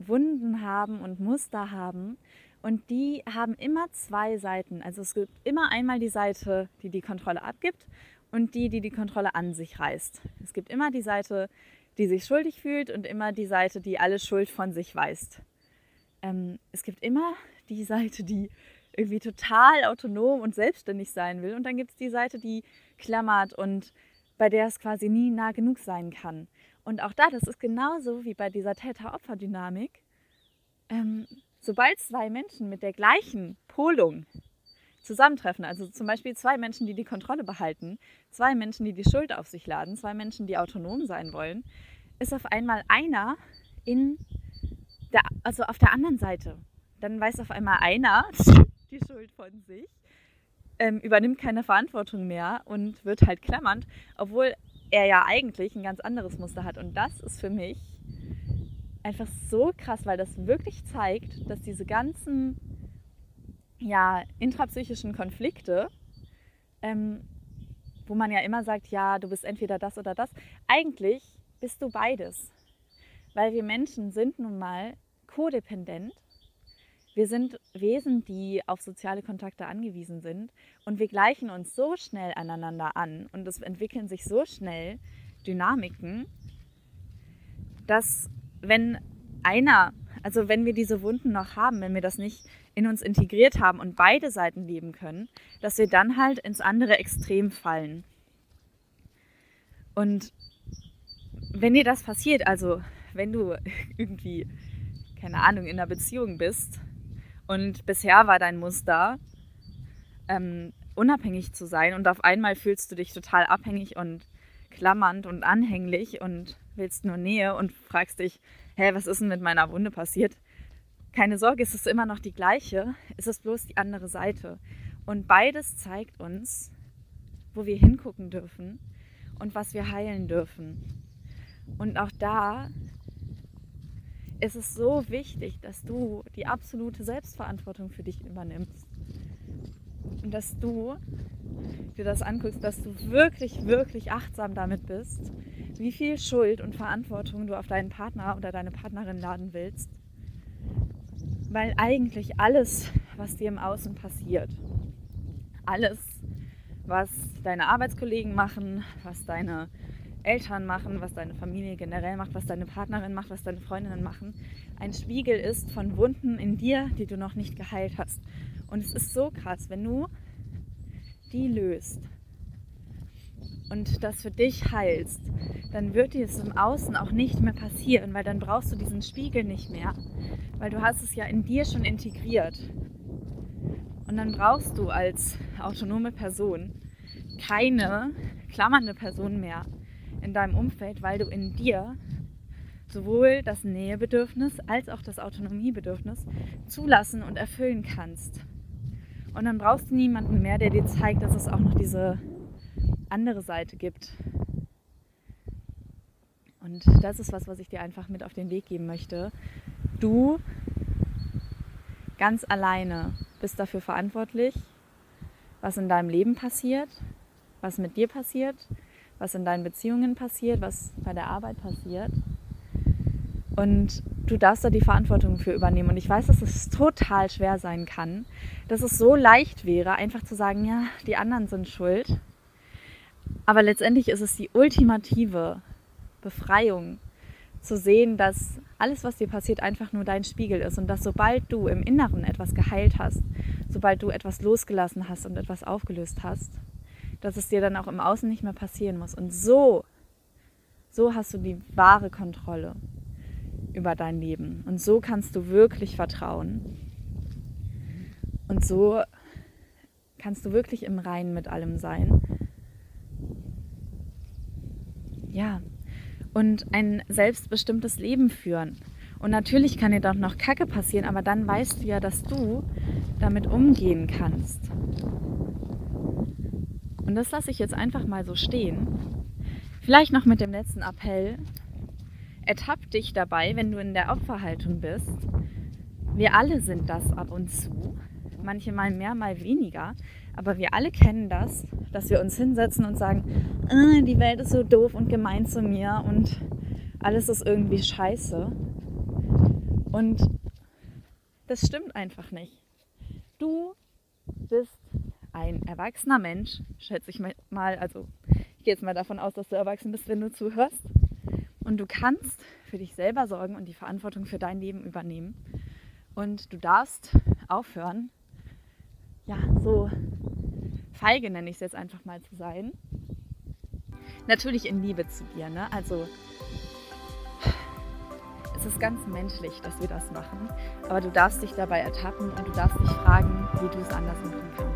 Wunden 0.00 0.62
haben 0.62 1.00
und 1.00 1.20
Muster 1.20 1.70
haben. 1.70 2.18
Und 2.62 2.90
die 2.90 3.22
haben 3.32 3.54
immer 3.54 3.86
zwei 3.92 4.38
Seiten. 4.38 4.82
Also 4.82 5.02
es 5.02 5.14
gibt 5.14 5.30
immer 5.44 5.70
einmal 5.70 6.00
die 6.00 6.08
Seite, 6.08 6.68
die 6.82 6.90
die 6.90 7.00
Kontrolle 7.00 7.42
abgibt 7.42 7.86
und 8.32 8.54
die, 8.54 8.68
die 8.68 8.80
die 8.80 8.90
Kontrolle 8.90 9.34
an 9.34 9.54
sich 9.54 9.78
reißt. 9.78 10.20
Es 10.42 10.52
gibt 10.52 10.70
immer 10.70 10.90
die 10.90 11.02
Seite, 11.02 11.48
die 11.98 12.06
sich 12.06 12.24
schuldig 12.24 12.60
fühlt 12.60 12.90
und 12.90 13.06
immer 13.06 13.32
die 13.32 13.46
Seite, 13.46 13.80
die 13.80 13.98
alle 13.98 14.18
Schuld 14.18 14.48
von 14.48 14.72
sich 14.72 14.94
weist. 14.94 15.40
Ähm, 16.22 16.58
es 16.72 16.82
gibt 16.82 17.02
immer 17.02 17.34
die 17.68 17.84
Seite, 17.84 18.24
die 18.24 18.50
irgendwie 18.96 19.20
total 19.20 19.84
autonom 19.84 20.40
und 20.40 20.54
selbstständig 20.54 21.12
sein 21.12 21.42
will. 21.42 21.54
Und 21.54 21.64
dann 21.64 21.76
gibt 21.76 21.90
es 21.90 21.96
die 21.96 22.08
Seite, 22.08 22.38
die 22.38 22.64
klammert 22.98 23.52
und 23.52 23.92
bei 24.38 24.48
der 24.48 24.66
es 24.66 24.78
quasi 24.78 25.08
nie 25.08 25.30
nah 25.30 25.52
genug 25.52 25.78
sein 25.78 26.10
kann. 26.10 26.48
Und 26.84 27.02
auch 27.02 27.12
da, 27.12 27.28
das 27.30 27.42
ist 27.42 27.60
genauso 27.60 28.24
wie 28.24 28.34
bei 28.34 28.50
dieser 28.50 28.74
Täter-Opfer-Dynamik. 28.74 30.02
Ähm, 30.88 31.26
sobald 31.60 31.98
zwei 31.98 32.30
Menschen 32.30 32.68
mit 32.68 32.82
der 32.82 32.92
gleichen 32.92 33.56
Polung 33.66 34.24
zusammentreffen, 35.08 35.64
also 35.64 35.88
zum 35.88 36.06
Beispiel 36.06 36.36
zwei 36.36 36.58
Menschen, 36.58 36.86
die 36.86 36.94
die 36.94 37.04
Kontrolle 37.04 37.42
behalten, 37.42 37.98
zwei 38.30 38.54
Menschen, 38.54 38.84
die 38.84 38.92
die 38.92 39.08
Schuld 39.08 39.32
auf 39.32 39.48
sich 39.48 39.66
laden, 39.66 39.96
zwei 39.96 40.12
Menschen, 40.12 40.46
die 40.46 40.58
autonom 40.58 41.06
sein 41.06 41.32
wollen, 41.32 41.64
ist 42.18 42.34
auf 42.34 42.44
einmal 42.46 42.82
einer 42.88 43.36
in 43.84 44.18
der, 45.12 45.22
also 45.42 45.62
auf 45.62 45.78
der 45.78 45.94
anderen 45.94 46.18
Seite. 46.18 46.58
Dann 47.00 47.18
weiß 47.18 47.40
auf 47.40 47.50
einmal 47.50 47.78
einer 47.80 48.24
die 48.90 49.00
Schuld 49.04 49.30
von 49.32 49.50
sich, 49.66 49.88
ähm, 50.78 50.98
übernimmt 50.98 51.38
keine 51.38 51.64
Verantwortung 51.64 52.26
mehr 52.26 52.60
und 52.66 53.02
wird 53.06 53.22
halt 53.22 53.40
klammernd, 53.40 53.86
obwohl 54.16 54.52
er 54.90 55.06
ja 55.06 55.24
eigentlich 55.26 55.74
ein 55.74 55.82
ganz 55.82 56.00
anderes 56.00 56.38
Muster 56.38 56.64
hat. 56.64 56.76
Und 56.76 56.94
das 56.94 57.18
ist 57.20 57.40
für 57.40 57.50
mich 57.50 57.78
einfach 59.02 59.28
so 59.48 59.72
krass, 59.74 60.04
weil 60.04 60.18
das 60.18 60.46
wirklich 60.46 60.84
zeigt, 60.84 61.48
dass 61.48 61.62
diese 61.62 61.86
ganzen 61.86 62.67
ja, 63.78 64.24
intrapsychischen 64.38 65.14
Konflikte, 65.14 65.88
ähm, 66.82 67.22
wo 68.06 68.14
man 68.14 68.30
ja 68.30 68.40
immer 68.40 68.64
sagt, 68.64 68.88
ja, 68.88 69.18
du 69.18 69.28
bist 69.28 69.44
entweder 69.44 69.78
das 69.78 69.98
oder 69.98 70.14
das, 70.14 70.30
eigentlich 70.66 71.22
bist 71.60 71.82
du 71.82 71.90
beides. 71.90 72.50
Weil 73.34 73.52
wir 73.52 73.62
Menschen 73.62 74.10
sind 74.10 74.38
nun 74.38 74.58
mal 74.58 74.94
kodependent. 75.26 76.12
Wir 77.14 77.26
sind 77.26 77.58
Wesen, 77.72 78.24
die 78.24 78.62
auf 78.66 78.80
soziale 78.80 79.22
Kontakte 79.22 79.66
angewiesen 79.66 80.20
sind 80.20 80.52
und 80.84 80.98
wir 80.98 81.08
gleichen 81.08 81.50
uns 81.50 81.74
so 81.74 81.96
schnell 81.96 82.32
aneinander 82.36 82.96
an 82.96 83.28
und 83.32 83.46
es 83.46 83.58
entwickeln 83.58 84.08
sich 84.08 84.24
so 84.24 84.44
schnell 84.44 84.98
Dynamiken, 85.46 86.26
dass 87.86 88.30
wenn 88.60 88.98
einer, 89.42 89.92
also 90.22 90.48
wenn 90.48 90.64
wir 90.64 90.72
diese 90.72 91.02
Wunden 91.02 91.32
noch 91.32 91.56
haben, 91.56 91.80
wenn 91.80 91.94
wir 91.94 92.00
das 92.00 92.18
nicht 92.18 92.44
in 92.74 92.86
uns 92.86 93.02
integriert 93.02 93.60
haben 93.60 93.80
und 93.80 93.96
beide 93.96 94.30
Seiten 94.30 94.66
leben 94.66 94.92
können, 94.92 95.28
dass 95.60 95.78
wir 95.78 95.88
dann 95.88 96.16
halt 96.16 96.38
ins 96.38 96.60
andere 96.60 96.98
Extrem 96.98 97.50
fallen. 97.50 98.04
Und 99.94 100.32
wenn 101.52 101.74
dir 101.74 101.84
das 101.84 102.02
passiert, 102.02 102.46
also 102.46 102.80
wenn 103.14 103.32
du 103.32 103.56
irgendwie, 103.96 104.46
keine 105.20 105.42
Ahnung, 105.42 105.66
in 105.66 105.78
einer 105.78 105.88
Beziehung 105.88 106.38
bist 106.38 106.80
und 107.46 107.84
bisher 107.86 108.26
war 108.26 108.38
dein 108.38 108.58
Muster, 108.58 109.18
ähm, 110.28 110.72
unabhängig 110.94 111.52
zu 111.52 111.66
sein 111.66 111.94
und 111.94 112.06
auf 112.06 112.22
einmal 112.22 112.54
fühlst 112.54 112.90
du 112.90 112.96
dich 112.96 113.12
total 113.12 113.44
abhängig 113.46 113.96
und 113.96 114.26
klammernd 114.70 115.26
und 115.26 115.42
anhänglich 115.42 116.20
und 116.20 116.56
willst 116.76 117.04
nur 117.04 117.16
Nähe 117.16 117.56
und 117.56 117.72
fragst 117.72 118.20
dich, 118.20 118.40
hä, 118.78 118.94
was 118.94 119.08
ist 119.08 119.20
denn 119.20 119.28
mit 119.28 119.40
meiner 119.40 119.70
Wunde 119.72 119.90
passiert? 119.90 120.36
Keine 121.12 121.36
Sorge, 121.36 121.64
es 121.64 121.74
ist 121.74 121.88
immer 121.88 122.06
noch 122.06 122.20
die 122.20 122.32
gleiche, 122.32 122.94
es 123.16 123.26
ist 123.26 123.42
bloß 123.42 123.66
die 123.66 123.76
andere 123.76 124.06
Seite. 124.06 124.60
Und 125.04 125.26
beides 125.26 125.76
zeigt 125.76 126.20
uns, 126.20 126.70
wo 127.54 127.66
wir 127.66 127.76
hingucken 127.76 128.30
dürfen 128.30 128.78
und 129.40 129.56
was 129.56 129.74
wir 129.74 129.90
heilen 129.90 130.28
dürfen. 130.28 131.02
Und 131.76 131.98
auch 131.98 132.12
da 132.20 132.70
ist 134.38 134.54
es 134.54 134.74
so 134.74 135.04
wichtig, 135.08 135.58
dass 135.60 135.82
du 135.82 136.22
die 136.36 136.46
absolute 136.46 137.02
Selbstverantwortung 137.02 137.90
für 137.90 138.04
dich 138.04 138.24
übernimmst. 138.24 138.86
Und 140.22 140.32
dass 140.32 140.56
du 140.56 140.94
dir 141.96 142.04
das 142.04 142.22
anguckst, 142.22 142.62
dass 142.62 142.80
du 142.80 142.94
wirklich, 143.10 143.66
wirklich 143.66 144.12
achtsam 144.12 144.54
damit 144.54 144.86
bist, 144.86 145.32
wie 145.78 145.92
viel 145.92 146.18
Schuld 146.18 146.60
und 146.60 146.74
Verantwortung 146.74 147.46
du 147.46 147.56
auf 147.56 147.66
deinen 147.66 147.88
Partner 147.88 148.36
oder 148.36 148.50
deine 148.52 148.70
Partnerin 148.70 149.18
laden 149.18 149.52
willst. 149.52 149.90
Weil 151.50 151.74
eigentlich 151.76 152.38
alles, 152.38 152.90
was 153.16 153.36
dir 153.36 153.48
im 153.48 153.58
Außen 153.58 153.94
passiert, 153.94 154.50
alles, 155.64 155.98
was 156.86 157.10
deine 157.42 157.68
Arbeitskollegen 157.68 158.34
machen, 158.34 158.84
was 159.04 159.24
deine 159.24 159.68
Eltern 160.24 160.66
machen, 160.66 161.00
was 161.00 161.14
deine 161.14 161.34
Familie 161.34 161.76
generell 161.76 162.16
macht, 162.16 162.34
was 162.34 162.46
deine 162.46 162.66
Partnerin 162.66 163.14
macht, 163.14 163.30
was 163.30 163.42
deine 163.42 163.60
Freundinnen 163.60 164.02
machen, 164.02 164.34
ein 164.78 164.92
Spiegel 164.92 165.38
ist 165.38 165.70
von 165.70 165.96
Wunden 165.96 166.38
in 166.38 166.56
dir, 166.56 166.90
die 166.98 167.06
du 167.06 167.16
noch 167.16 167.34
nicht 167.34 167.56
geheilt 167.56 167.98
hast. 167.98 168.20
Und 168.70 168.80
es 168.80 168.94
ist 168.94 169.14
so 169.14 169.30
krass, 169.30 169.70
wenn 169.70 169.84
du 169.84 170.08
die 171.32 171.48
löst 171.48 172.00
und 173.70 174.02
das 174.02 174.22
für 174.22 174.30
dich 174.30 174.70
heilst, 174.72 175.20
dann 175.72 175.94
wird 175.94 176.14
dir 176.14 176.24
es 176.24 176.38
im 176.38 176.56
Außen 176.56 176.96
auch 176.96 177.12
nicht 177.12 177.40
mehr 177.40 177.52
passieren, 177.52 178.14
weil 178.14 178.24
dann 178.24 178.38
brauchst 178.38 178.72
du 178.72 178.76
diesen 178.76 179.02
Spiegel 179.02 179.44
nicht 179.44 179.70
mehr, 179.70 179.94
weil 180.58 180.70
du 180.70 180.80
hast 180.80 181.02
es 181.02 181.14
ja 181.14 181.24
in 181.24 181.44
dir 181.44 181.64
schon 181.64 181.84
integriert. 181.84 182.54
Und 184.06 184.16
dann 184.16 184.32
brauchst 184.32 184.78
du 184.78 184.88
als 184.88 185.38
autonome 185.60 186.12
Person 186.12 186.80
keine 187.46 188.12
klammernde 188.50 188.94
Person 188.94 189.40
mehr 189.40 189.66
in 190.22 190.32
deinem 190.32 190.56
Umfeld, 190.56 191.02
weil 191.02 191.18
du 191.18 191.26
in 191.26 191.54
dir 191.54 191.96
sowohl 192.88 193.42
das 193.42 193.64
Nähebedürfnis 193.64 194.58
als 194.66 194.88
auch 194.88 195.02
das 195.02 195.18
Autonomiebedürfnis 195.18 196.24
zulassen 196.66 197.22
und 197.22 197.36
erfüllen 197.36 197.82
kannst. 197.82 198.40
Und 199.34 199.44
dann 199.44 199.58
brauchst 199.58 199.90
du 199.90 199.94
niemanden 199.94 200.40
mehr, 200.40 200.56
der 200.56 200.70
dir 200.70 200.86
zeigt, 200.86 201.22
dass 201.22 201.34
es 201.34 201.46
auch 201.46 201.60
noch 201.60 201.74
diese 201.74 202.18
andere 203.10 203.42
Seite 203.42 203.76
gibt. 203.76 204.12
Und 206.60 206.84
das 207.02 207.18
ist 207.18 207.32
was, 207.32 207.46
was 207.46 207.58
ich 207.58 207.68
dir 207.68 207.80
einfach 207.80 208.08
mit 208.08 208.22
auf 208.22 208.34
den 208.34 208.50
Weg 208.50 208.66
geben 208.66 208.86
möchte. 208.86 209.32
Du 210.00 210.38
ganz 212.18 212.44
alleine 212.48 213.14
bist 213.40 213.58
dafür 213.58 213.80
verantwortlich, 213.80 214.54
was 215.60 215.76
in 215.76 215.88
deinem 215.88 216.08
Leben 216.08 216.34
passiert, 216.34 216.88
was 217.60 217.78
mit 217.78 217.96
dir 217.96 218.08
passiert, 218.08 218.56
was 219.18 219.34
in 219.34 219.44
deinen 219.44 219.64
Beziehungen 219.64 220.14
passiert, 220.14 220.60
was 220.60 220.92
bei 220.98 221.12
der 221.12 221.28
Arbeit 221.28 221.56
passiert. 221.62 222.12
Und 223.56 224.04
du 224.26 224.36
darfst 224.36 224.64
da 224.64 224.70
die 224.70 224.80
Verantwortung 224.80 225.38
für 225.38 225.52
übernehmen. 225.52 225.90
Und 225.90 225.96
ich 225.96 226.08
weiß, 226.08 226.26
dass 226.26 226.42
es 226.42 226.68
total 226.68 227.28
schwer 227.28 227.58
sein 227.58 227.86
kann, 227.86 228.24
dass 228.68 228.82
es 228.82 228.96
so 228.98 229.16
leicht 229.16 229.64
wäre, 229.64 229.94
einfach 229.94 230.22
zu 230.22 230.36
sagen, 230.36 230.64
ja, 230.64 230.84
die 231.06 231.16
anderen 231.16 231.48
sind 231.48 231.66
schuld. 231.68 232.20
Aber 233.48 233.62
letztendlich 233.62 234.10
ist 234.10 234.20
es 234.20 234.36
die 234.36 234.50
ultimative 234.52 235.62
Befreiung, 236.20 236.98
zu 237.62 237.78
sehen, 237.78 238.18
dass 238.18 238.60
alles, 238.76 239.04
was 239.04 239.16
dir 239.16 239.26
passiert, 239.26 239.62
einfach 239.62 239.90
nur 239.94 240.04
dein 240.04 240.22
Spiegel 240.22 240.60
ist 240.60 240.76
und 240.76 240.86
dass 240.86 241.02
sobald 241.02 241.50
du 241.50 241.66
im 241.66 241.82
Inneren 241.82 242.24
etwas 242.24 242.54
geheilt 242.54 242.98
hast, 242.98 243.22
sobald 243.70 244.02
du 244.02 244.10
etwas 244.10 244.42
losgelassen 244.42 245.08
hast 245.08 245.24
und 245.24 245.38
etwas 245.38 245.64
aufgelöst 245.64 246.22
hast, 246.22 246.52
dass 247.22 247.38
es 247.38 247.48
dir 247.48 247.62
dann 247.62 247.76
auch 247.76 247.86
im 247.86 248.00
Außen 248.00 248.28
nicht 248.28 248.42
mehr 248.42 248.52
passieren 248.52 248.98
muss. 248.98 249.14
Und 249.14 249.32
so, 249.32 249.82
so 250.90 251.14
hast 251.14 251.32
du 251.32 251.38
die 251.38 251.56
wahre 251.74 252.10
Kontrolle 252.10 252.76
über 253.72 253.96
dein 253.96 254.20
Leben. 254.20 254.62
Und 254.66 254.78
so 254.78 255.00
kannst 255.00 255.34
du 255.34 255.48
wirklich 255.48 255.96
vertrauen. 255.96 256.76
Und 258.46 258.62
so 258.62 259.00
kannst 260.18 260.44
du 260.44 260.52
wirklich 260.52 260.82
im 260.82 260.98
Reinen 260.98 261.32
mit 261.32 261.48
allem 261.48 261.78
sein. 261.78 262.20
Ja, 265.38 265.62
und 266.34 266.66
ein 266.74 267.04
selbstbestimmtes 267.08 267.96
Leben 267.98 268.28
führen. 268.28 268.76
Und 269.20 269.30
natürlich 269.30 269.78
kann 269.78 269.92
dir 269.92 270.00
doch 270.00 270.14
noch 270.14 270.36
Kacke 270.36 270.66
passieren, 270.66 271.06
aber 271.06 271.22
dann 271.22 271.46
weißt 271.46 271.80
du 271.80 271.86
ja, 271.86 272.00
dass 272.00 272.24
du 272.24 272.64
damit 273.20 273.46
umgehen 273.46 274.08
kannst. 274.08 274.68
Und 277.06 277.14
das 277.14 277.30
lasse 277.30 277.52
ich 277.52 277.60
jetzt 277.60 277.72
einfach 277.72 278.04
mal 278.04 278.24
so 278.24 278.34
stehen. 278.34 278.88
Vielleicht 279.80 280.12
noch 280.12 280.24
mit 280.24 280.40
dem 280.40 280.50
letzten 280.50 280.82
Appell. 280.82 281.38
Ertapp 282.44 282.90
dich 282.90 283.12
dabei, 283.12 283.54
wenn 283.54 283.70
du 283.70 283.78
in 283.78 283.94
der 283.94 284.10
Opferhaltung 284.10 284.80
bist. 284.80 285.20
Wir 286.16 286.34
alle 286.34 286.60
sind 286.62 286.90
das 286.90 287.12
ab 287.12 287.30
und 287.30 287.48
zu. 287.48 287.96
Manche 288.42 288.72
mal 288.72 288.90
mehr, 288.90 289.14
mal 289.14 289.40
weniger. 289.40 289.94
Aber 290.36 290.56
wir 290.58 290.72
alle 290.72 290.90
kennen 290.90 291.28
das, 291.28 291.66
dass 291.92 292.10
wir 292.10 292.20
uns 292.20 292.36
hinsetzen 292.36 292.84
und 292.84 292.96
sagen, 292.96 293.24
äh, 293.68 294.02
die 294.02 294.18
Welt 294.18 294.40
ist 294.40 294.50
so 294.50 294.62
doof 294.62 294.94
und 294.94 295.08
gemein 295.08 295.46
zu 295.46 295.62
mir 295.62 296.04
und 296.06 296.40
alles 297.00 297.28
ist 297.28 297.46
irgendwie 297.46 297.82
scheiße. 297.82 298.50
Und 299.92 300.22
das 301.46 301.60
stimmt 301.66 301.96
einfach 301.96 302.30
nicht. 302.30 302.62
Du 303.38 303.74
bist 304.26 304.78
ein 305.32 305.62
erwachsener 305.66 306.18
Mensch, 306.18 306.60
schätze 306.78 307.10
ich 307.10 307.20
mal, 307.50 307.76
also 307.78 308.06
ich 308.58 308.64
gehe 308.64 308.74
jetzt 308.74 308.82
mal 308.82 308.94
davon 308.94 309.18
aus, 309.18 309.34
dass 309.34 309.48
du 309.48 309.56
erwachsen 309.56 309.92
bist, 309.92 310.08
wenn 310.08 310.20
du 310.20 310.30
zuhörst. 310.30 310.82
Und 311.60 311.76
du 311.78 311.86
kannst 311.86 312.42
für 312.64 312.78
dich 312.78 312.94
selber 312.94 313.26
sorgen 313.26 313.54
und 313.54 313.66
die 313.66 313.74
Verantwortung 313.74 314.24
für 314.24 314.38
dein 314.38 314.60
Leben 314.60 314.84
übernehmen. 314.84 315.34
Und 316.14 316.52
du 316.52 316.56
darfst 316.56 317.16
aufhören, 317.48 318.10
ja, 319.28 319.36
so 319.62 319.90
feige 320.94 321.30
nenne 321.30 321.50
ich 321.50 321.56
es 321.56 321.60
jetzt 321.60 321.74
einfach 321.74 322.04
mal 322.04 322.20
zu 322.22 322.34
sein. 322.34 322.72
Natürlich 324.26 324.66
in 324.66 324.82
Liebe 324.82 325.06
zu 325.06 325.24
dir, 325.36 325.48
ne? 325.48 325.72
Also 325.72 326.08
es 328.56 328.66
ist 328.66 328.80
ganz 328.80 329.06
menschlich, 329.06 329.60
dass 329.60 329.78
wir 329.80 329.86
das 329.86 330.10
machen. 330.10 330.48
Aber 330.88 331.00
du 331.00 331.10
darfst 331.10 331.42
dich 331.42 331.52
dabei 331.52 331.80
ertappen 331.80 332.30
und 332.30 332.48
du 332.48 332.52
darfst 332.52 332.80
dich 332.80 332.88
fragen, 332.88 333.48
wie 333.60 333.68
du 333.68 333.78
es 333.80 333.90
anders 333.90 334.18
machen 334.24 334.50
kannst. 334.56 334.67